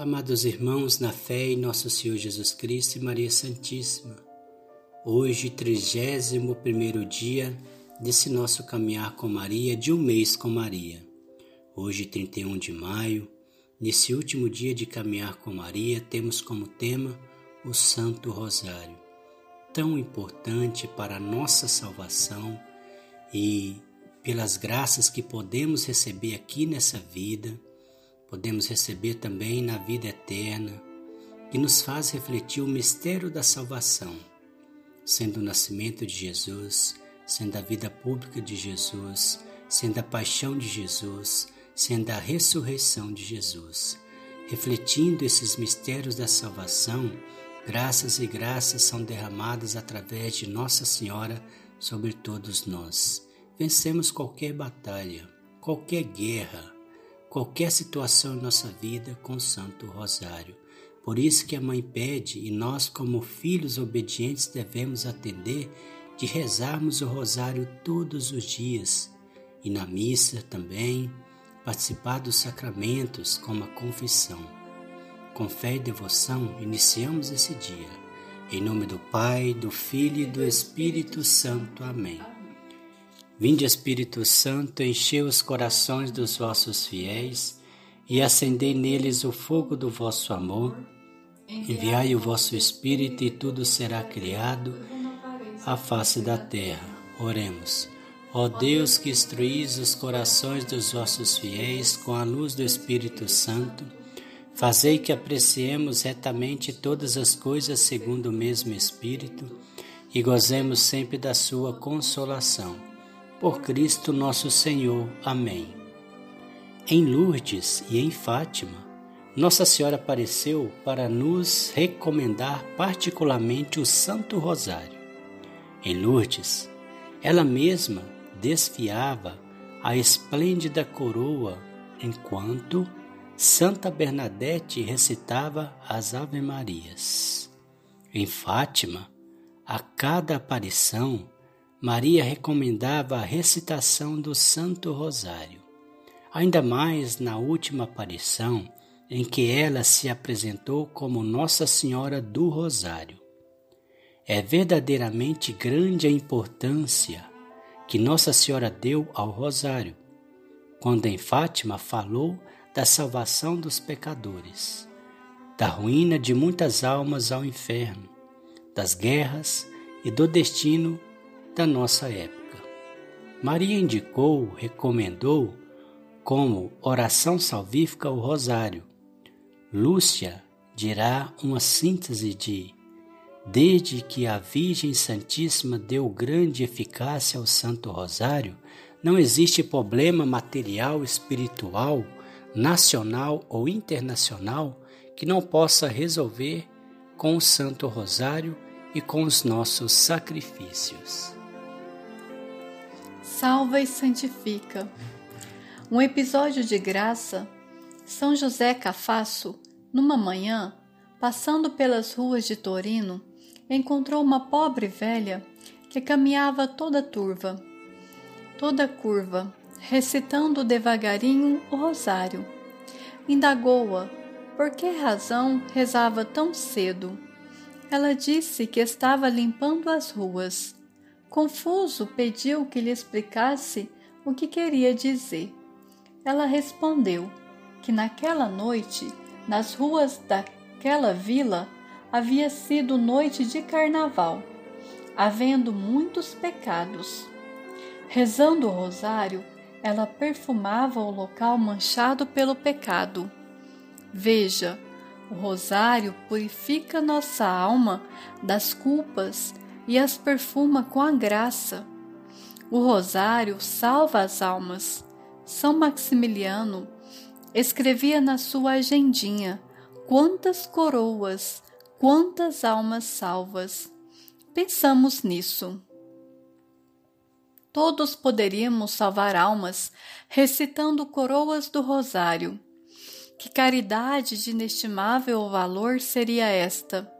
Amados 0.00 0.46
irmãos, 0.46 0.98
na 0.98 1.12
fé 1.12 1.48
em 1.48 1.56
nosso 1.58 1.90
Senhor 1.90 2.16
Jesus 2.16 2.54
Cristo 2.54 2.96
e 2.96 3.02
Maria 3.02 3.30
Santíssima, 3.30 4.16
hoje, 5.04 5.50
31 5.50 7.06
dia 7.06 7.54
desse 8.00 8.30
nosso 8.30 8.64
caminhar 8.64 9.14
com 9.14 9.28
Maria, 9.28 9.76
de 9.76 9.92
um 9.92 9.98
mês 9.98 10.36
com 10.36 10.48
Maria. 10.48 11.06
Hoje, 11.76 12.06
31 12.06 12.56
de 12.56 12.72
maio, 12.72 13.30
nesse 13.78 14.14
último 14.14 14.48
dia 14.48 14.74
de 14.74 14.86
caminhar 14.86 15.36
com 15.36 15.52
Maria, 15.52 16.00
temos 16.00 16.40
como 16.40 16.66
tema 16.66 17.14
o 17.62 17.74
Santo 17.74 18.30
Rosário, 18.30 18.96
tão 19.70 19.98
importante 19.98 20.88
para 20.88 21.16
a 21.16 21.20
nossa 21.20 21.68
salvação 21.68 22.58
e 23.34 23.76
pelas 24.22 24.56
graças 24.56 25.10
que 25.10 25.22
podemos 25.22 25.84
receber 25.84 26.34
aqui 26.34 26.64
nessa 26.64 26.98
vida 26.98 27.52
podemos 28.30 28.68
receber 28.68 29.14
também 29.14 29.60
na 29.60 29.76
vida 29.76 30.06
eterna, 30.06 30.80
que 31.50 31.58
nos 31.58 31.82
faz 31.82 32.10
refletir 32.10 32.62
o 32.62 32.68
mistério 32.68 33.28
da 33.28 33.42
salvação, 33.42 34.16
sendo 35.04 35.40
o 35.40 35.42
nascimento 35.42 36.06
de 36.06 36.14
Jesus, 36.14 36.94
sendo 37.26 37.56
a 37.56 37.60
vida 37.60 37.90
pública 37.90 38.40
de 38.40 38.54
Jesus, 38.54 39.40
sendo 39.68 39.98
a 39.98 40.02
paixão 40.02 40.56
de 40.56 40.68
Jesus, 40.68 41.48
sendo 41.74 42.10
a 42.10 42.18
ressurreição 42.18 43.12
de 43.12 43.24
Jesus. 43.24 43.98
Refletindo 44.48 45.24
esses 45.24 45.56
mistérios 45.56 46.14
da 46.14 46.28
salvação, 46.28 47.10
graças 47.66 48.20
e 48.20 48.26
graças 48.26 48.82
são 48.82 49.02
derramadas 49.02 49.74
através 49.74 50.36
de 50.36 50.48
Nossa 50.48 50.84
Senhora 50.84 51.42
sobre 51.80 52.12
todos 52.12 52.64
nós. 52.64 53.26
Vencemos 53.58 54.10
qualquer 54.10 54.52
batalha, 54.52 55.28
qualquer 55.60 56.04
guerra, 56.04 56.79
qualquer 57.30 57.70
situação 57.70 58.34
em 58.34 58.42
nossa 58.42 58.66
vida 58.68 59.16
com 59.22 59.34
o 59.34 59.40
Santo 59.40 59.86
Rosário. 59.86 60.56
Por 61.04 61.16
isso 61.16 61.46
que 61.46 61.54
a 61.54 61.60
mãe 61.60 61.80
pede 61.80 62.40
e 62.40 62.50
nós, 62.50 62.88
como 62.88 63.22
filhos 63.22 63.78
obedientes, 63.78 64.48
devemos 64.48 65.06
atender 65.06 65.70
de 66.18 66.26
rezarmos 66.26 67.00
o 67.00 67.06
rosário 67.06 67.66
todos 67.84 68.32
os 68.32 68.44
dias 68.44 69.10
e 69.64 69.70
na 69.70 69.86
missa 69.86 70.42
também 70.42 71.10
participar 71.64 72.18
dos 72.18 72.34
sacramentos 72.34 73.38
como 73.38 73.64
a 73.64 73.68
confissão. 73.68 74.40
Com 75.32 75.48
fé 75.48 75.76
e 75.76 75.78
devoção, 75.78 76.56
iniciamos 76.60 77.30
esse 77.30 77.54
dia. 77.54 77.88
Em 78.50 78.60
nome 78.60 78.84
do 78.84 78.98
Pai, 78.98 79.54
do 79.54 79.70
Filho 79.70 80.22
e 80.22 80.26
do 80.26 80.42
Espírito 80.42 81.22
Santo. 81.22 81.84
Amém. 81.84 82.20
Vinde, 83.40 83.64
Espírito 83.64 84.22
Santo, 84.22 84.82
enchei 84.82 85.22
os 85.22 85.40
corações 85.40 86.10
dos 86.10 86.36
vossos 86.36 86.86
fiéis 86.86 87.58
e 88.06 88.20
acendei 88.20 88.74
neles 88.74 89.24
o 89.24 89.32
fogo 89.32 89.74
do 89.74 89.88
vosso 89.88 90.34
amor. 90.34 90.76
Enviai 91.48 92.14
o 92.14 92.18
vosso 92.18 92.54
Espírito 92.54 93.24
e 93.24 93.30
tudo 93.30 93.64
será 93.64 94.04
criado 94.04 94.74
à 95.64 95.74
face 95.74 96.20
da 96.20 96.36
terra. 96.36 96.86
Oremos. 97.18 97.88
Ó 98.34 98.46
Deus 98.46 98.98
que 98.98 99.08
instruís 99.08 99.78
os 99.78 99.94
corações 99.94 100.66
dos 100.66 100.92
vossos 100.92 101.38
fiéis 101.38 101.96
com 101.96 102.14
a 102.14 102.24
luz 102.24 102.54
do 102.54 102.62
Espírito 102.62 103.26
Santo, 103.26 103.86
fazei 104.54 104.98
que 104.98 105.12
apreciemos 105.12 106.02
retamente 106.02 106.74
todas 106.74 107.16
as 107.16 107.34
coisas 107.34 107.80
segundo 107.80 108.26
o 108.26 108.32
mesmo 108.32 108.74
Espírito 108.74 109.50
e 110.14 110.20
gozemos 110.20 110.80
sempre 110.80 111.16
da 111.16 111.32
sua 111.32 111.72
consolação 111.72 112.90
por 113.40 113.62
Cristo 113.62 114.12
nosso 114.12 114.50
Senhor. 114.50 115.08
Amém. 115.24 115.74
Em 116.86 117.06
Lourdes 117.06 117.82
e 117.88 117.98
em 117.98 118.10
Fátima, 118.10 118.86
Nossa 119.34 119.64
Senhora 119.64 119.96
apareceu 119.96 120.70
para 120.84 121.08
nos 121.08 121.72
recomendar 121.74 122.62
particularmente 122.76 123.80
o 123.80 123.86
Santo 123.86 124.38
Rosário. 124.38 124.98
Em 125.82 125.96
Lourdes, 125.96 126.68
ela 127.22 127.42
mesma 127.42 128.02
desfiava 128.40 129.38
a 129.82 129.96
esplêndida 129.96 130.84
coroa 130.84 131.58
enquanto 132.02 132.86
Santa 133.36 133.90
Bernadette 133.90 134.82
recitava 134.82 135.74
as 135.88 136.12
Ave-Marias. 136.12 137.50
Em 138.12 138.26
Fátima, 138.26 139.08
a 139.64 139.78
cada 139.78 140.36
aparição, 140.36 141.26
Maria 141.82 142.22
recomendava 142.22 143.16
a 143.16 143.22
recitação 143.22 144.20
do 144.20 144.34
Santo 144.34 144.92
Rosário, 144.92 145.62
ainda 146.30 146.60
mais 146.60 147.18
na 147.18 147.38
última 147.38 147.84
aparição 147.84 148.70
em 149.08 149.24
que 149.24 149.50
ela 149.50 149.82
se 149.82 150.06
apresentou 150.10 150.86
como 150.86 151.22
Nossa 151.22 151.66
Senhora 151.66 152.20
do 152.20 152.50
Rosário. 152.50 153.18
É 154.26 154.42
verdadeiramente 154.42 155.54
grande 155.54 156.06
a 156.06 156.10
importância 156.10 157.24
que 157.88 157.98
Nossa 157.98 158.30
Senhora 158.30 158.70
deu 158.70 159.08
ao 159.14 159.30
Rosário, 159.30 159.96
quando 160.80 161.06
em 161.06 161.16
Fátima 161.16 161.78
falou 161.78 162.38
da 162.74 162.84
salvação 162.84 163.56
dos 163.56 163.80
pecadores, 163.80 164.86
da 165.56 165.66
ruína 165.66 166.18
de 166.18 166.34
muitas 166.34 166.84
almas 166.84 167.32
ao 167.32 167.42
inferno, 167.42 168.06
das 168.76 168.92
guerras 168.92 169.66
e 170.04 170.10
do 170.10 170.28
destino 170.28 171.00
da 171.60 171.66
nossa 171.66 172.08
época. 172.08 172.56
Maria 173.42 173.78
indicou, 173.78 174.50
recomendou 174.56 175.54
como 176.24 176.72
oração 176.80 177.38
salvífica 177.38 178.08
o 178.08 178.18
rosário. 178.18 178.82
Lúcia 179.70 180.42
dirá 180.74 181.34
uma 181.42 181.60
síntese 181.60 182.32
de 182.32 182.74
Desde 183.46 184.00
que 184.00 184.26
a 184.26 184.38
Virgem 184.38 184.94
Santíssima 184.94 185.78
deu 185.78 186.08
grande 186.08 186.64
eficácia 186.64 187.38
ao 187.38 187.44
Santo 187.44 187.90
Rosário, 187.90 188.56
não 189.02 189.18
existe 189.18 189.62
problema 189.62 190.24
material, 190.24 191.04
espiritual, 191.04 192.02
nacional 192.54 193.44
ou 193.50 193.68
internacional 193.68 194.80
que 195.14 195.26
não 195.26 195.42
possa 195.42 195.88
resolver 195.88 196.66
com 197.18 197.36
o 197.36 197.40
Santo 197.40 197.86
Rosário 197.86 198.56
e 198.94 199.02
com 199.02 199.24
os 199.24 199.44
nossos 199.44 199.92
sacrifícios 199.92 201.38
salva 203.40 203.80
e 203.80 203.86
santifica. 203.86 204.86
Um 205.90 206.02
episódio 206.02 206.62
de 206.62 206.78
graça. 206.78 207.48
São 208.04 208.36
José 208.36 208.74
Cafasso, 208.74 209.58
numa 209.90 210.14
manhã, 210.14 210.74
passando 211.18 211.70
pelas 211.70 212.12
ruas 212.12 212.46
de 212.46 212.54
Torino, 212.54 213.18
encontrou 213.70 214.22
uma 214.22 214.40
pobre 214.50 214.88
velha 214.88 215.42
que 215.88 216.02
caminhava 216.02 216.68
toda 216.68 217.02
turva, 217.02 217.56
toda 218.58 218.86
curva, 218.86 219.54
recitando 219.78 220.62
devagarinho 220.62 221.62
o 221.70 221.76
rosário. 221.76 222.44
Indagou-a 223.26 224.06
por 224.54 224.70
que 224.72 224.98
razão 224.98 225.62
rezava 225.72 226.26
tão 226.26 226.52
cedo. 226.52 227.18
Ela 227.90 228.12
disse 228.12 228.66
que 228.66 228.80
estava 228.80 229.30
limpando 229.30 229.88
as 229.88 230.10
ruas 230.10 230.78
Confuso, 231.30 232.08
pediu 232.08 232.66
que 232.66 232.80
lhe 232.80 232.90
explicasse 232.90 233.88
o 234.24 234.34
que 234.34 234.48
queria 234.48 234.92
dizer. 234.92 235.54
Ela 236.24 236.44
respondeu 236.44 237.30
que 237.82 237.92
naquela 237.92 238.48
noite, 238.48 239.06
nas 239.46 239.72
ruas 239.74 240.20
daquela 240.26 241.14
vila, 241.14 241.68
havia 242.10 242.50
sido 242.50 242.98
noite 242.98 243.44
de 243.44 243.62
carnaval, 243.62 244.42
havendo 245.16 245.72
muitos 245.72 246.34
pecados. 246.34 247.24
Rezando 248.08 248.66
o 248.66 248.72
rosário, 248.72 249.44
ela 249.84 250.08
perfumava 250.08 250.98
o 250.98 251.12
local 251.12 251.56
manchado 251.56 252.26
pelo 252.26 252.56
pecado. 252.56 253.30
Veja, 254.12 254.76
o 255.30 255.34
rosário 255.34 256.12
purifica 256.28 257.00
nossa 257.00 257.46
alma 257.46 258.02
das 258.42 258.74
culpas 258.74 259.54
e 259.86 259.98
as 259.98 260.16
perfuma 260.16 260.84
com 260.84 261.00
a 261.00 261.10
graça. 261.12 261.86
O 262.70 262.78
rosário 262.78 263.60
salva 263.60 264.20
as 264.20 264.40
almas. 264.40 265.04
São 265.44 265.76
Maximiliano 265.76 266.86
escrevia 267.52 268.20
na 268.20 268.38
sua 268.38 268.72
agendinha 268.72 269.60
quantas 270.06 270.66
coroas, 270.66 271.62
quantas 271.98 272.64
almas 272.64 273.04
salvas. 273.04 273.92
Pensamos 274.54 275.22
nisso. 275.22 275.82
Todos 277.72 278.16
poderíamos 278.16 278.92
salvar 278.92 279.36
almas 279.36 279.92
recitando 280.28 281.06
coroas 281.06 281.68
do 281.68 281.80
rosário. 281.80 282.58
Que 283.38 283.48
caridade 283.48 284.42
de 284.42 284.50
inestimável 284.50 285.48
valor 285.48 286.00
seria 286.00 286.46
esta! 286.46 287.10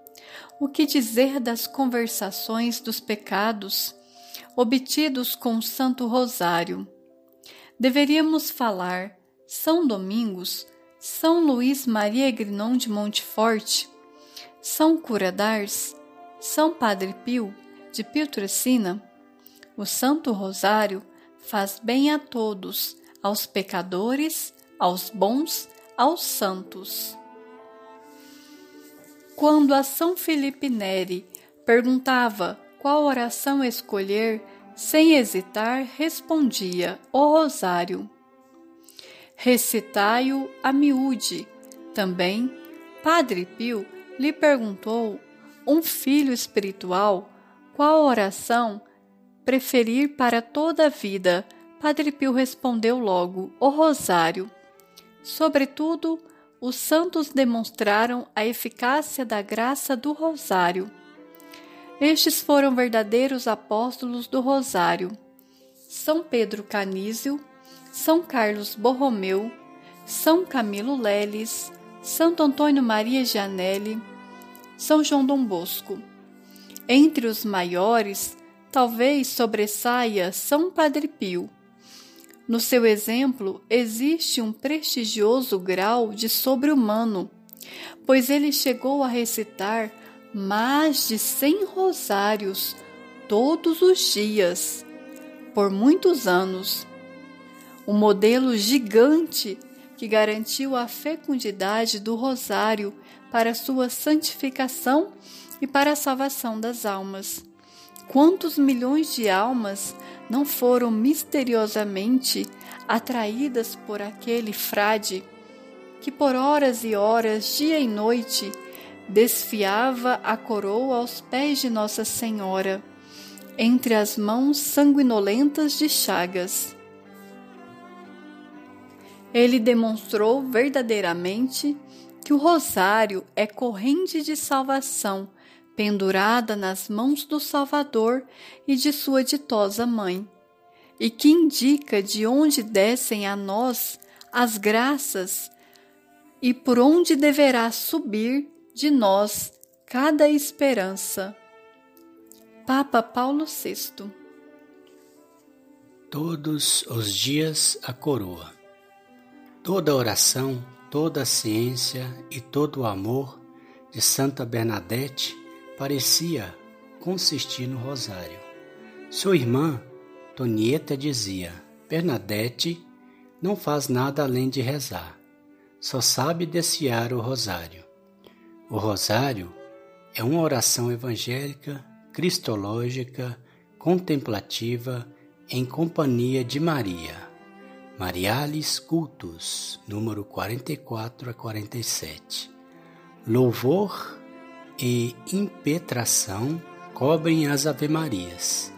O 0.60 0.68
que 0.68 0.84
dizer 0.84 1.40
das 1.40 1.66
conversações 1.66 2.80
dos 2.80 3.00
pecados 3.00 3.94
obtidos 4.54 5.34
com 5.34 5.56
o 5.56 5.62
Santo 5.62 6.06
Rosário? 6.06 6.86
Deveríamos 7.78 8.50
falar, 8.50 9.16
São 9.46 9.86
Domingos, 9.86 10.66
São 10.98 11.42
Luís 11.46 11.86
Maria 11.86 12.30
Grignon 12.30 12.76
de 12.76 12.90
Montefort, 12.90 13.88
São 14.60 14.98
Cura 14.98 15.32
d'Ars, 15.32 15.96
São 16.38 16.74
Padre 16.74 17.14
Pio 17.24 17.54
de 17.90 18.04
Pietrelcina, 18.04 19.02
o 19.78 19.86
Santo 19.86 20.30
Rosário 20.30 21.02
faz 21.38 21.80
bem 21.82 22.12
a 22.12 22.18
todos, 22.18 22.98
aos 23.22 23.46
pecadores, 23.46 24.52
aos 24.78 25.08
bons, 25.08 25.70
aos 25.96 26.22
santos. 26.22 27.16
Quando 29.36 29.72
a 29.74 29.82
São 29.82 30.16
Felipe 30.16 30.68
Neri 30.68 31.26
perguntava 31.64 32.58
qual 32.78 33.04
oração 33.04 33.62
escolher, 33.64 34.42
sem 34.74 35.14
hesitar, 35.14 35.86
respondia: 35.96 36.98
O 37.12 37.32
Rosário. 37.32 38.08
Recitai-o 39.36 40.50
a 40.62 40.72
miúde. 40.72 41.46
Também, 41.94 42.54
Padre 43.02 43.46
Pio 43.46 43.86
lhe 44.18 44.32
perguntou, 44.32 45.18
um 45.66 45.82
filho 45.82 46.32
espiritual, 46.32 47.30
qual 47.74 48.04
oração 48.04 48.80
preferir 49.44 50.16
para 50.16 50.42
toda 50.42 50.86
a 50.86 50.88
vida. 50.88 51.46
Padre 51.80 52.12
Pio 52.12 52.32
respondeu 52.32 52.98
logo: 52.98 53.52
O 53.58 53.68
Rosário. 53.68 54.50
Sobretudo, 55.22 56.18
os 56.60 56.76
santos 56.76 57.30
demonstraram 57.30 58.26
a 58.36 58.44
eficácia 58.44 59.24
da 59.24 59.40
graça 59.40 59.96
do 59.96 60.12
Rosário. 60.12 60.90
Estes 61.98 62.42
foram 62.42 62.74
verdadeiros 62.74 63.48
apóstolos 63.48 64.26
do 64.26 64.40
Rosário. 64.40 65.10
São 65.88 66.22
Pedro 66.22 66.62
Canísio, 66.62 67.40
São 67.90 68.22
Carlos 68.22 68.74
Borromeu, 68.74 69.50
São 70.04 70.44
Camilo 70.44 71.00
Leles, 71.00 71.72
Santo 72.02 72.42
Antônio 72.42 72.82
Maria 72.82 73.24
Gianelli, 73.24 74.00
São 74.76 75.02
João 75.02 75.24
Dom 75.24 75.44
Bosco. 75.44 75.98
Entre 76.86 77.26
os 77.26 77.44
maiores, 77.44 78.36
talvez 78.70 79.28
sobressaia 79.28 80.32
São 80.32 80.70
Padre 80.70 81.08
Pio 81.08 81.48
no 82.50 82.58
seu 82.58 82.84
exemplo 82.84 83.62
existe 83.70 84.42
um 84.42 84.52
prestigioso 84.52 85.56
grau 85.56 86.12
de 86.12 86.28
sobre-humano, 86.28 87.30
pois 88.04 88.28
ele 88.28 88.50
chegou 88.50 89.04
a 89.04 89.06
recitar 89.06 89.92
mais 90.34 91.06
de 91.06 91.16
cem 91.16 91.64
rosários 91.64 92.74
todos 93.28 93.80
os 93.82 94.00
dias, 94.12 94.84
por 95.54 95.70
muitos 95.70 96.26
anos. 96.26 96.84
Um 97.86 97.94
modelo 97.96 98.56
gigante 98.56 99.56
que 99.96 100.08
garantiu 100.08 100.74
a 100.74 100.88
fecundidade 100.88 102.00
do 102.00 102.16
rosário 102.16 102.92
para 103.30 103.54
sua 103.54 103.88
santificação 103.88 105.12
e 105.62 105.68
para 105.68 105.92
a 105.92 105.96
salvação 105.96 106.58
das 106.58 106.84
almas. 106.84 107.48
Quantos 108.12 108.58
milhões 108.58 109.14
de 109.14 109.28
almas 109.28 109.94
não 110.28 110.44
foram 110.44 110.90
misteriosamente 110.90 112.44
atraídas 112.88 113.76
por 113.86 114.02
aquele 114.02 114.52
frade 114.52 115.22
que 116.00 116.10
por 116.10 116.34
horas 116.34 116.82
e 116.82 116.96
horas, 116.96 117.56
dia 117.56 117.78
e 117.78 117.86
noite, 117.86 118.50
desfiava 119.08 120.14
a 120.24 120.36
coroa 120.36 120.96
aos 120.96 121.20
pés 121.20 121.60
de 121.60 121.70
Nossa 121.70 122.04
Senhora, 122.04 122.82
entre 123.56 123.94
as 123.94 124.16
mãos 124.16 124.58
sanguinolentas 124.58 125.78
de 125.78 125.88
Chagas. 125.88 126.74
Ele 129.32 129.60
demonstrou 129.60 130.42
verdadeiramente 130.42 131.76
que 132.24 132.32
o 132.32 132.38
rosário 132.38 133.24
é 133.36 133.46
corrente 133.46 134.20
de 134.22 134.34
salvação 134.34 135.28
pendurada 135.76 136.54
nas 136.56 136.88
mãos 136.88 137.24
do 137.24 137.40
Salvador 137.40 138.24
e 138.66 138.76
de 138.76 138.92
sua 138.92 139.24
ditosa 139.24 139.86
mãe, 139.86 140.28
e 140.98 141.08
que 141.08 141.30
indica 141.30 142.02
de 142.02 142.26
onde 142.26 142.62
descem 142.62 143.26
a 143.26 143.34
nós 143.34 143.98
as 144.32 144.58
graças 144.58 145.50
e 146.42 146.52
por 146.54 146.78
onde 146.78 147.16
deverá 147.16 147.70
subir 147.70 148.48
de 148.74 148.90
nós 148.90 149.52
cada 149.86 150.28
esperança. 150.28 151.36
Papa 152.66 153.02
Paulo 153.02 153.44
VI 153.46 154.10
Todos 156.10 156.82
os 156.88 157.14
dias 157.14 157.78
a 157.82 157.92
coroa. 157.92 158.52
Toda 159.62 159.94
oração, 159.94 160.64
toda 160.90 161.22
a 161.22 161.26
ciência 161.26 162.06
e 162.30 162.40
todo 162.40 162.80
o 162.80 162.86
amor 162.86 163.40
de 163.92 164.00
Santa 164.00 164.44
Bernadette 164.44 165.39
parecia 165.80 166.54
consistir 167.00 167.66
no 167.66 167.78
rosário. 167.78 168.38
Sua 169.10 169.34
irmã, 169.34 169.82
Tonieta, 170.36 170.94
dizia: 170.94 171.54
Bernadette 171.88 172.86
não 173.40 173.56
faz 173.56 173.88
nada 173.88 174.22
além 174.22 174.50
de 174.50 174.60
rezar, 174.60 175.18
só 175.80 176.02
sabe 176.02 176.44
desfiar 176.44 177.14
o 177.14 177.20
rosário. 177.20 177.82
O 178.68 178.76
rosário 178.76 179.54
é 180.14 180.22
uma 180.22 180.42
oração 180.42 180.92
evangélica, 180.92 181.82
cristológica, 182.12 183.40
contemplativa, 183.78 185.10
em 185.48 185.64
companhia 185.64 186.44
de 186.44 186.60
Maria. 186.60 187.16
Marialis 187.98 188.78
Cultus, 188.78 189.80
número 189.88 190.26
44 190.26 191.30
a 191.30 191.32
47. 191.32 192.50
Louvor 193.26 194.19
e 194.80 195.14
impetração 195.32 196.60
cobrem 196.94 197.46
as 197.46 197.66
Ave-Marias, 197.66 198.72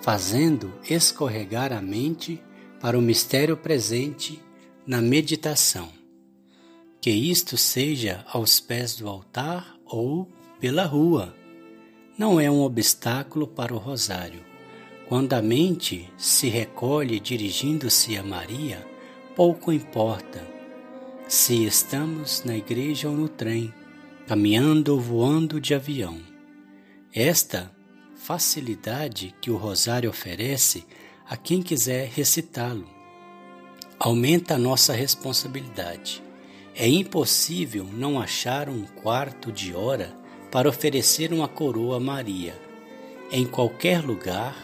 fazendo 0.00 0.72
escorregar 0.88 1.72
a 1.72 1.82
mente 1.82 2.42
para 2.80 2.98
o 2.98 3.02
mistério 3.02 3.56
presente 3.56 4.42
na 4.86 5.02
meditação. 5.02 5.88
Que 7.00 7.10
isto 7.10 7.56
seja 7.56 8.24
aos 8.28 8.60
pés 8.60 8.96
do 8.96 9.08
altar 9.08 9.76
ou 9.84 10.28
pela 10.60 10.84
rua. 10.84 11.34
Não 12.16 12.40
é 12.40 12.50
um 12.50 12.62
obstáculo 12.62 13.46
para 13.46 13.74
o 13.74 13.78
rosário. 13.78 14.44
Quando 15.08 15.32
a 15.32 15.42
mente 15.42 16.12
se 16.16 16.48
recolhe 16.48 17.18
dirigindo-se 17.18 18.16
a 18.16 18.22
Maria, 18.22 18.86
pouco 19.34 19.72
importa 19.72 20.44
se 21.28 21.64
estamos 21.64 22.42
na 22.44 22.56
igreja 22.56 23.08
ou 23.08 23.14
no 23.14 23.28
trem, 23.28 23.72
caminhando 24.28 24.92
ou 24.92 25.00
voando 25.00 25.58
de 25.58 25.74
avião. 25.74 26.20
Esta 27.14 27.72
facilidade 28.14 29.34
que 29.40 29.50
o 29.50 29.56
rosário 29.56 30.10
oferece 30.10 30.84
a 31.26 31.34
quem 31.34 31.62
quiser 31.62 32.10
recitá-lo 32.10 32.86
aumenta 33.98 34.56
a 34.56 34.58
nossa 34.58 34.92
responsabilidade. 34.92 36.22
É 36.74 36.86
impossível 36.86 37.84
não 37.90 38.20
achar 38.20 38.68
um 38.68 38.84
quarto 38.84 39.50
de 39.50 39.74
hora 39.74 40.14
para 40.52 40.68
oferecer 40.68 41.32
uma 41.32 41.48
coroa 41.48 41.96
a 41.96 42.00
Maria, 42.00 42.54
em 43.32 43.46
qualquer 43.46 44.04
lugar, 44.04 44.54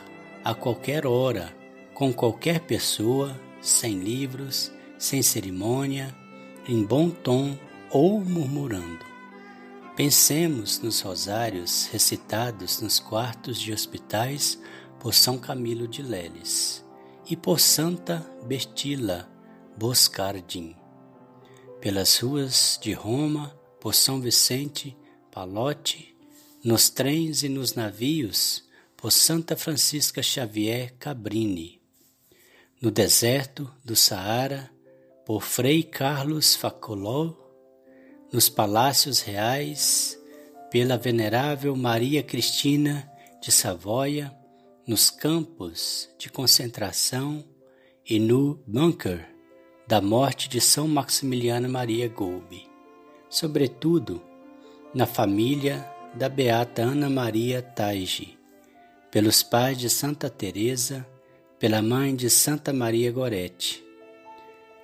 a 0.45 0.55
qualquer 0.55 1.07
hora, 1.07 1.57
com 1.95 2.13
qualquer 2.13 2.61
pessoa, 2.61 3.35
sem 3.63 3.99
livros, 3.99 4.71
sem 4.99 5.23
cerimônia, 5.23 6.15
em 6.69 6.85
bom 6.85 7.09
tom 7.09 7.57
ou 7.91 8.21
murmurando. 8.21 9.14
Pensemos 9.97 10.81
nos 10.81 11.03
rosários 11.03 11.87
recitados 11.87 12.81
nos 12.81 12.99
quartos 12.99 13.61
de 13.61 13.73
hospitais 13.73 14.61
por 14.99 15.15
São 15.15 15.39
Camilo 15.39 15.87
de 15.87 16.03
Leles 16.03 16.85
e 17.31 17.37
por 17.37 17.61
Santa 17.61 18.19
Bertila 18.45 19.31
Boscardin, 19.79 20.75
pelas 21.81 22.19
ruas 22.19 22.77
de 22.83 22.93
Roma, 22.93 23.57
por 23.81 23.95
São 23.95 24.21
Vicente 24.21 24.97
Palotti, 25.31 26.17
nos 26.65 26.91
trens 26.91 27.45
e 27.45 27.49
nos 27.49 27.75
navios, 27.75 28.65
por 28.97 29.13
Santa 29.13 29.57
Francisca 29.57 30.21
Xavier 30.21 30.95
Cabrini, 30.99 31.81
no 32.81 32.91
deserto 32.91 33.73
do 33.85 33.95
Saara, 33.95 34.73
por 35.25 35.41
Frei 35.41 35.85
Carlos 35.85 36.57
Facoló 36.57 37.44
nos 38.33 38.49
palácios 38.49 39.21
reais, 39.21 40.19
pela 40.71 40.97
venerável 40.97 41.77
Maria 41.77 42.23
Cristina 42.23 43.09
de 43.41 43.53
Savoia, 43.53 44.35
nos 44.87 45.09
campos 45.11 46.11
de 46.19 46.29
concentração 46.29 47.45
e 48.05 48.19
no 48.19 48.63
bunker 48.67 49.27
da 49.87 50.01
morte 50.01 50.49
de 50.49 50.61
São 50.61 50.89
Maximiliano 50.89 51.69
Maria 51.69 52.09
Golbe, 52.09 52.69
sobretudo 53.29 54.23
na 54.95 55.07
família 55.07 55.89
da 56.15 56.29
beata 56.29 56.83
Ana 56.83 57.09
Maria 57.11 57.63
Taige, 57.63 58.39
pelos 59.11 59.43
pais 59.43 59.79
de 59.79 59.89
Santa 59.89 60.29
Teresa, 60.29 61.07
pela 61.59 61.81
mãe 61.81 62.15
de 62.15 62.29
Santa 62.29 62.73
Maria 62.73 63.11
Gorete. 63.11 63.85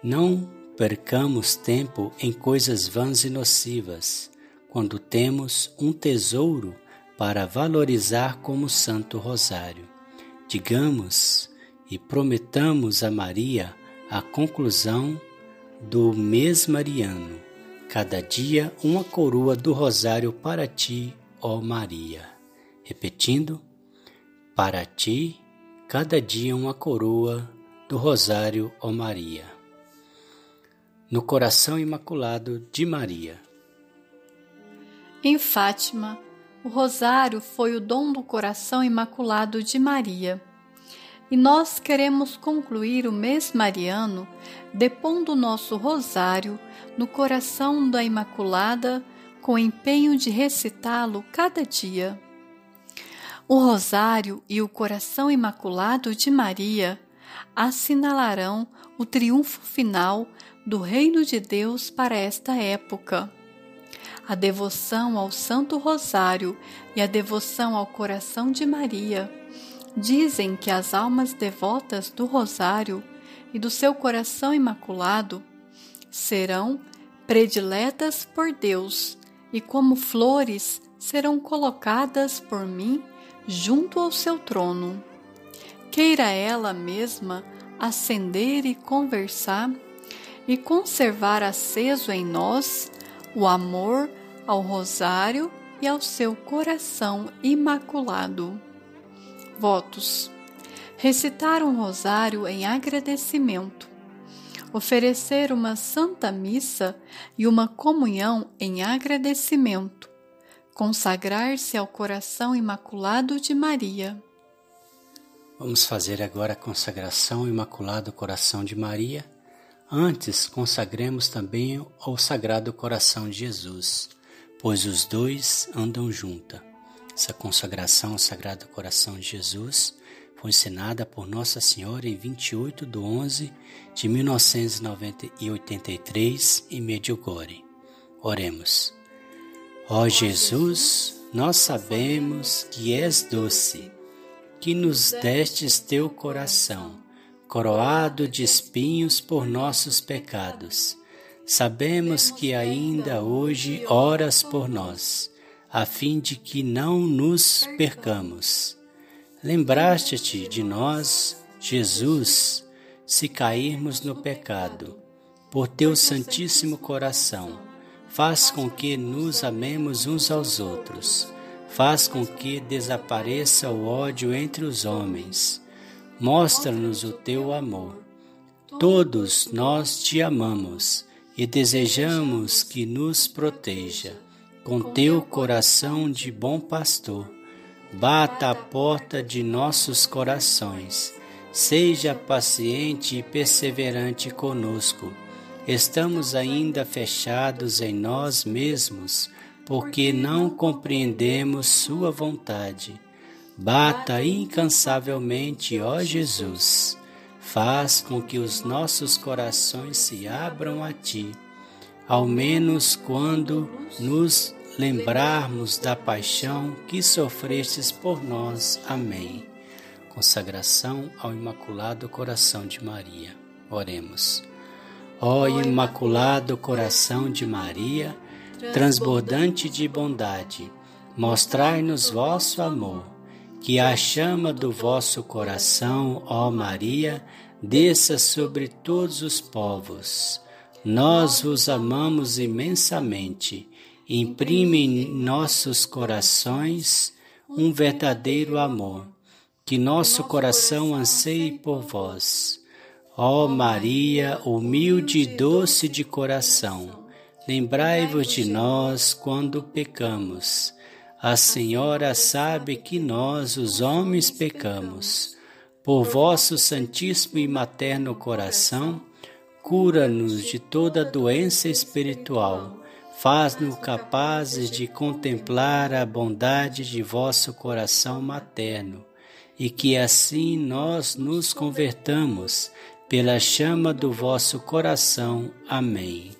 Não 0.03 0.60
percamos 0.81 1.57
tempo 1.57 2.11
em 2.19 2.33
coisas 2.33 2.89
vãs 2.89 3.25
e 3.25 3.29
nocivas, 3.29 4.31
quando 4.71 4.99
temos 4.99 5.75
um 5.79 5.93
tesouro 5.93 6.75
para 7.19 7.45
valorizar 7.45 8.39
como 8.41 8.67
Santo 8.67 9.19
Rosário. 9.19 9.87
Digamos 10.49 11.51
e 11.91 11.99
prometamos 11.99 13.03
a 13.03 13.11
Maria 13.11 13.77
a 14.11 14.23
conclusão 14.23 15.21
do 15.83 16.15
mês 16.15 16.67
mariano, 16.67 17.39
cada 17.87 18.23
dia 18.23 18.75
uma 18.83 19.05
coroa 19.05 19.55
do 19.55 19.75
Rosário 19.75 20.33
para 20.33 20.67
ti, 20.67 21.15
ó 21.43 21.61
Maria. 21.61 22.27
Repetindo, 22.83 23.61
para 24.57 24.87
ti, 24.87 25.39
cada 25.87 26.23
dia 26.23 26.57
uma 26.57 26.73
coroa 26.73 27.51
do 27.87 27.99
Rosário, 27.99 28.73
ó 28.81 28.91
Maria. 28.91 29.60
No 31.11 31.23
coração 31.23 31.77
imaculado 31.77 32.65
de 32.71 32.87
Maria. 32.87 33.43
Em 35.25 35.41
Fátima, 35.41 36.17
o 36.63 36.69
rosário 36.69 37.41
foi 37.41 37.75
o 37.75 37.81
dom 37.81 38.13
do 38.13 38.23
coração 38.23 38.85
imaculado 38.85 39.61
de 39.61 39.77
Maria. 39.77 40.41
E 41.29 41.37
nós 41.37 41.81
queremos 41.81 42.37
concluir 42.37 43.09
o 43.09 43.13
mês 43.13 43.53
mariano 43.53 44.29
depondo 44.73 45.35
nosso 45.35 45.77
rosário 45.77 46.61
no 46.97 47.09
coração 47.09 47.91
da 47.91 48.05
Imaculada 48.05 49.05
com 49.43 49.59
empenho 49.59 50.17
de 50.17 50.31
recitá-lo 50.31 51.25
cada 51.33 51.65
dia. 51.65 52.23
O 53.49 53.59
rosário 53.59 54.45
e 54.49 54.63
o 54.63 54.69
coração 54.69 55.29
imaculado 55.29 56.15
de 56.15 56.31
Maria 56.31 57.01
assinalarão 57.57 58.69
o 58.97 59.05
triunfo 59.05 59.61
final 59.61 60.29
do 60.67 60.79
reino 60.79 61.25
de 61.25 61.41
Deus 61.41 61.91
para 61.91 62.15
esta 62.15 62.55
época 62.55 63.31
a 64.31 64.37
devoção 64.37 65.19
ao 65.19 65.33
Santo 65.33 65.77
Rosário 65.77 66.57
e 66.95 67.03
a 67.03 67.07
devoção 67.07 67.77
ao 67.77 67.85
coração 67.85 68.53
de 68.53 68.65
Maria. 68.65 69.29
Dizem 69.97 70.55
que 70.55 70.71
as 70.71 70.95
almas 70.95 71.33
devotas 71.33 72.11
do 72.11 72.27
Rosário 72.27 73.03
e 73.53 73.59
do 73.59 73.69
seu 73.69 73.93
coração 73.93 74.55
imaculado 74.55 75.43
serão 76.13 76.81
prediletas 77.27 78.25
por 78.25 78.53
Deus 78.53 79.19
e, 79.53 79.61
como 79.61 79.97
flores, 79.97 80.81
serão 80.97 81.41
colocadas 81.41 82.39
por 82.39 82.65
mim 82.65 83.03
junto 83.49 83.99
ao 83.99 84.13
seu 84.13 84.39
trono. 84.39 85.03
Queira 85.91 86.29
ela 86.29 86.73
mesma 86.73 87.43
acender 87.81 88.65
e 88.65 88.77
conversar 88.77 89.73
e 90.47 90.57
conservar 90.57 91.43
aceso 91.43 92.11
em 92.11 92.25
nós 92.25 92.91
o 93.35 93.47
amor 93.47 94.11
ao 94.47 94.61
Rosário 94.61 95.51
e 95.81 95.87
ao 95.87 96.01
seu 96.01 96.35
coração 96.35 97.27
imaculado. 97.43 98.61
Votos: 99.59 100.31
recitar 100.97 101.63
um 101.63 101.77
rosário 101.77 102.47
em 102.47 102.67
agradecimento, 102.67 103.89
oferecer 104.73 105.53
uma 105.53 105.77
santa 105.77 106.31
missa 106.31 106.97
e 107.37 107.47
uma 107.47 107.69
comunhão 107.69 108.51
em 108.59 108.83
agradecimento, 108.83 110.11
consagrar-se 110.75 111.77
ao 111.77 111.87
coração 111.87 112.55
imaculado 112.55 113.41
de 113.41 113.55
Maria. 113.55 114.23
Vamos 115.59 115.85
fazer 115.85 116.23
agora 116.23 116.55
a 116.55 116.57
consagração 116.57 117.47
imaculado 117.47 118.13
coração 118.13 118.65
de 118.65 118.75
Maria. 118.75 119.25
Antes, 119.91 120.47
consagremos 120.47 121.29
também 121.29 121.85
ao 121.99 122.17
Sagrado 122.17 122.73
Coração 122.73 123.29
de 123.29 123.39
Jesus 123.39 124.11
pois 124.61 124.85
os 124.85 125.07
dois 125.07 125.71
andam 125.75 126.13
juntos. 126.13 126.61
Essa 127.15 127.33
consagração 127.33 128.13
ao 128.13 128.19
Sagrado 128.19 128.69
Coração 128.69 129.19
de 129.19 129.23
Jesus 129.23 129.97
foi 130.37 130.51
ensinada 130.51 131.07
por 131.07 131.27
Nossa 131.27 131.61
Senhora 131.61 132.09
em 132.09 132.15
28 132.15 132.87
de 132.87 132.99
11 132.99 133.53
de 133.95 134.09
1983 134.09 136.67
em 136.71 136.81
Medjugorje. 136.81 137.65
Oremos. 138.23 138.95
Ó 139.89 140.09
Jesus, 140.09 141.21
nós 141.33 141.57
sabemos 141.57 142.67
que 142.71 142.93
és 142.93 143.23
doce, 143.23 143.91
que 144.61 144.75
nos 144.75 145.13
destes 145.13 145.81
teu 145.81 146.11
coração, 146.11 146.99
coroado 147.51 148.27
de 148.27 148.43
espinhos 148.43 149.21
por 149.21 149.47
nossos 149.47 150.01
pecados 150.01 150.99
Sabemos 151.53 152.31
que 152.31 152.55
ainda 152.55 153.25
hoje 153.25 153.85
oras 153.89 154.41
por 154.41 154.69
nós, 154.69 155.29
a 155.69 155.85
fim 155.85 156.21
de 156.21 156.37
que 156.37 156.63
não 156.63 157.01
nos 157.01 157.69
percamos. 157.77 158.79
Lembraste-te 159.43 160.47
de 160.47 160.63
nós, 160.63 161.43
Jesus, 161.59 162.65
se 163.05 163.29
cairmos 163.29 164.01
no 164.01 164.15
pecado, 164.15 164.97
por 165.51 165.67
teu 165.67 165.97
Santíssimo 165.97 166.79
Coração. 166.79 167.59
Faz 168.09 168.53
com 168.53 168.71
que 168.71 168.97
nos 168.97 169.43
amemos 169.43 170.07
uns 170.07 170.31
aos 170.31 170.61
outros. 170.61 171.27
Faz 171.69 172.07
com 172.07 172.25
que 172.25 172.61
desapareça 172.61 173.69
o 173.71 173.89
ódio 173.89 174.33
entre 174.33 174.65
os 174.65 174.85
homens. 174.85 175.61
Mostra-nos 176.21 177.03
o 177.03 177.13
teu 177.13 177.51
amor. 177.51 177.97
Todos 178.79 179.49
nós 179.51 180.03
te 180.03 180.21
amamos 180.21 181.07
e 181.35 181.47
desejamos 181.47 182.63
que 182.63 182.85
nos 182.85 183.27
proteja. 183.27 184.13
Com 184.63 184.83
teu 184.83 185.23
coração 185.23 186.11
de 186.11 186.31
bom 186.31 186.61
pastor, 186.61 187.27
bata 187.95 188.51
a 188.51 188.55
porta 188.55 189.23
de 189.23 189.43
nossos 189.43 190.05
corações. 190.05 191.15
Seja 191.53 192.15
paciente 192.15 193.17
e 193.17 193.23
perseverante 193.23 194.29
conosco. 194.29 195.11
Estamos 195.67 196.35
ainda 196.35 196.85
fechados 196.85 197.81
em 197.81 197.95
nós 197.95 198.45
mesmos, 198.45 199.31
porque 199.65 200.13
não 200.13 200.51
compreendemos 200.51 201.67
Sua 201.67 202.11
vontade. 202.11 203.01
Bata 203.61 204.23
incansavelmente, 204.23 205.79
ó 205.81 206.03
Jesus 206.03 206.99
Faz 207.41 208.01
com 208.01 208.23
que 208.23 208.39
os 208.39 208.63
nossos 208.63 209.17
corações 209.17 209.99
se 209.99 210.29
abram 210.29 210.85
a 210.85 210.93
Ti, 210.93 211.33
ao 212.07 212.25
menos 212.25 212.95
quando 212.95 213.69
nos 213.99 214.55
lembrarmos 214.79 215.77
da 215.77 215.97
paixão 215.97 216.77
que 216.87 217.03
sofrestes 217.03 217.91
por 217.91 218.23
nós. 218.23 218.81
Amém. 218.87 219.45
Consagração 220.11 221.11
ao 221.19 221.33
Imaculado 221.33 222.09
Coração 222.09 222.67
de 222.67 222.85
Maria. 222.85 223.35
Oremos. 223.69 224.45
Ó 225.21 225.49
Imaculado 225.49 226.57
Coração 226.57 227.29
de 227.29 227.45
Maria, 227.45 228.17
transbordante 228.73 229.69
de 229.69 229.89
bondade, 229.89 230.71
mostrai-nos 231.17 232.11
vosso 232.11 232.63
amor 232.63 233.20
que 233.61 233.79
a 233.79 233.95
chama 233.95 234.53
do 234.53 234.73
vosso 234.73 235.23
coração, 235.23 236.23
ó 236.27 236.51
Maria, 236.51 237.23
desça 237.63 238.19
sobre 238.19 238.69
todos 238.69 239.21
os 239.21 239.41
povos. 239.41 240.41
Nós 240.83 241.43
vos 241.43 241.69
amamos 241.69 242.39
imensamente. 242.39 243.69
Imprime 244.09 244.79
em 244.79 245.15
nossos 245.15 245.85
corações 245.85 247.13
um 247.49 247.71
verdadeiro 247.71 248.59
amor. 248.59 249.07
Que 249.65 249.77
nosso 249.77 250.25
coração 250.25 250.95
anseie 250.95 251.59
por 251.59 251.83
vós. 251.83 252.59
Ó 253.17 253.47
Maria, 253.47 254.41
humilde 254.45 255.21
e 255.21 255.27
doce 255.27 255.87
de 255.87 256.03
coração, 256.03 257.05
lembrai-vos 257.47 258.27
de 258.29 258.47
nós 258.47 259.13
quando 259.13 259.63
pecamos 259.63 260.73
a 261.23 261.37
Senhora 261.37 262.15
sabe 262.15 262.77
que 262.77 262.99
nós, 262.99 263.59
os 263.59 263.83
homens, 263.83 264.31
pecamos. 264.31 265.37
Por 265.85 266.05
vosso 266.05 266.57
Santíssimo 266.57 267.39
e 267.39 267.47
Materno 267.47 268.15
Coração, 268.15 269.03
cura-nos 269.63 270.43
de 270.45 270.59
toda 270.59 271.05
doença 271.05 271.69
espiritual. 271.69 272.79
Faz-nos 273.19 273.77
capazes 273.81 274.71
de 274.71 274.87
contemplar 274.87 275.93
a 275.93 276.07
bondade 276.07 276.89
de 276.89 277.03
vosso 277.03 277.53
coração 277.53 278.23
materno, 278.23 279.05
e 279.59 279.69
que 279.69 279.99
assim 279.99 280.57
nós 280.57 281.17
nos 281.17 281.53
convertamos 281.53 282.71
pela 283.11 283.39
chama 283.39 283.93
do 283.93 284.11
vosso 284.11 284.59
coração. 284.61 285.51
Amém. 285.69 286.40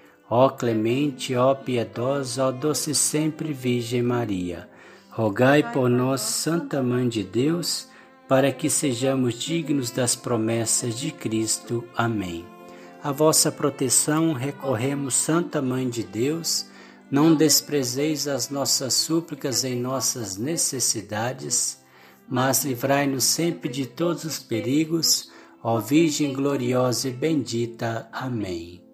ó 0.33 0.49
clemente, 0.49 1.35
ó 1.35 1.53
piedosa, 1.53 2.45
ó 2.45 2.51
doce 2.53 2.95
sempre 2.95 3.51
Virgem 3.51 4.01
Maria. 4.01 4.69
Rogai 5.09 5.73
por 5.73 5.89
nós, 5.89 6.21
Santa 6.21 6.81
Mãe 6.81 7.09
de 7.09 7.21
Deus, 7.21 7.89
para 8.29 8.49
que 8.49 8.69
sejamos 8.69 9.33
dignos 9.33 9.91
das 9.91 10.15
promessas 10.15 10.97
de 10.97 11.11
Cristo. 11.11 11.83
Amém. 11.93 12.45
A 13.03 13.11
vossa 13.11 13.51
proteção 13.51 14.31
recorremos, 14.31 15.15
Santa 15.15 15.61
Mãe 15.61 15.89
de 15.89 16.01
Deus, 16.01 16.65
não 17.11 17.35
desprezeis 17.35 18.25
as 18.25 18.49
nossas 18.49 18.93
súplicas 18.93 19.65
em 19.65 19.75
nossas 19.75 20.37
necessidades, 20.37 21.77
mas 22.29 22.63
livrai-nos 22.63 23.25
sempre 23.25 23.69
de 23.69 23.85
todos 23.85 24.23
os 24.23 24.39
perigos, 24.39 25.29
ó 25.61 25.77
Virgem 25.77 26.31
gloriosa 26.31 27.09
e 27.09 27.11
bendita. 27.11 28.07
Amém. 28.13 28.90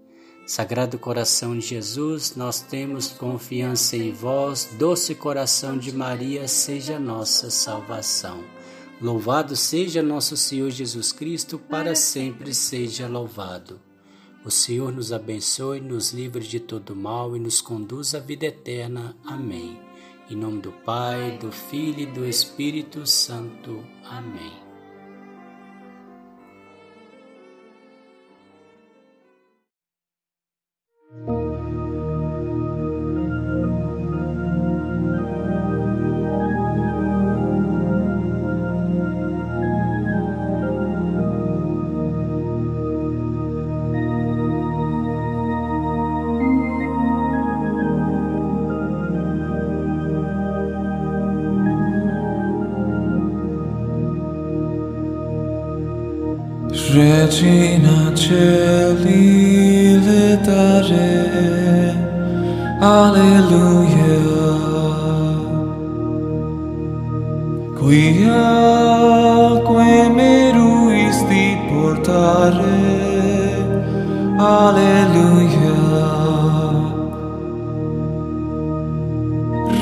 Sagrado 0.48 0.98
coração 0.98 1.60
de 1.60 1.68
Jesus, 1.68 2.38
nós 2.38 2.62
temos 2.62 3.10
confiança 3.10 3.98
em 3.98 4.14
vós, 4.14 4.70
doce 4.80 5.14
coração 5.14 5.78
de 5.78 5.92
Maria, 5.92 6.48
seja 6.48 6.98
nossa 6.98 7.50
salvação. 7.50 8.46
Louvado 9.02 9.58
seja 9.58 10.02
nosso 10.02 10.38
Senhor 10.38 10.70
Jesus 10.70 11.12
Cristo, 11.12 11.60
para 11.60 11.94
sempre 11.96 12.54
seja 12.54 13.10
louvado. 13.10 13.78
O 14.46 14.50
Senhor 14.50 14.90
nos 14.94 15.12
abençoe, 15.12 15.82
nos 15.82 16.14
livre 16.14 16.48
de 16.48 16.62
todo 16.62 16.96
mal 16.96 17.36
e 17.36 17.40
nos 17.40 17.60
conduz 17.60 18.16
à 18.16 18.20
vida 18.20 18.46
eterna. 18.46 19.18
Amém. 19.26 19.78
Em 20.30 20.36
nome 20.38 20.62
do 20.62 20.72
Pai, 20.72 21.38
do 21.42 21.52
Filho 21.52 22.00
e 22.00 22.06
do 22.06 22.26
Espírito 22.26 23.06
Santo. 23.06 23.84
Amém. 24.06 24.67
regina 57.28 58.16
cieli 58.16 60.00
le 60.06 60.40
dare, 60.48 61.12
alleluia. 62.80 64.20
Qui 67.78 68.06
mi 70.16 70.36
ruisti 70.52 71.46
portare, 71.70 72.80
alleluia. 74.38 75.80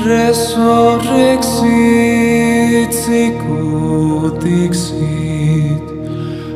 Resurrexit 0.04 2.92
sicut 2.92 4.34
dixit, 4.42 5.15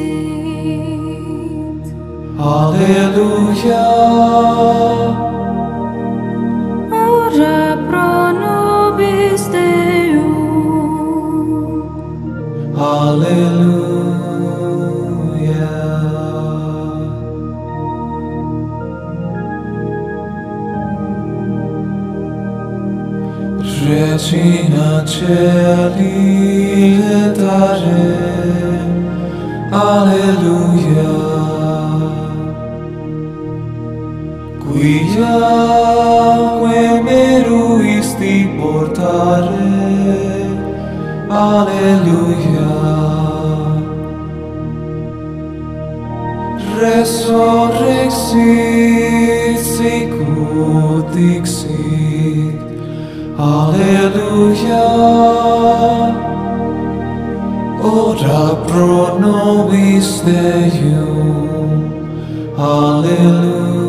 Dixit 0.00 1.84
Alleluia. 2.38 3.86
Ora 6.90 7.76
pro 7.88 8.32
nobis 8.32 9.42
Deum 9.48 10.32
Alleluia. 12.76 13.90
Regina 23.86 24.90
Celi 25.04 26.16
letare 26.98 28.39
Alleluia. 29.72 31.12
Quiaque 34.58 35.22
meruisti 37.04 38.50
portare. 38.58 39.70
Alleluia. 41.28 42.70
Resurrexit 46.80 49.58
sicut 49.58 51.06
dixit 51.14 52.58
Alleluia. 53.38 54.88
Ora 57.82 58.56
pro 58.66 59.18
nobis 59.18 60.20
Deum. 60.20 61.90
Alleluia. 62.56 63.79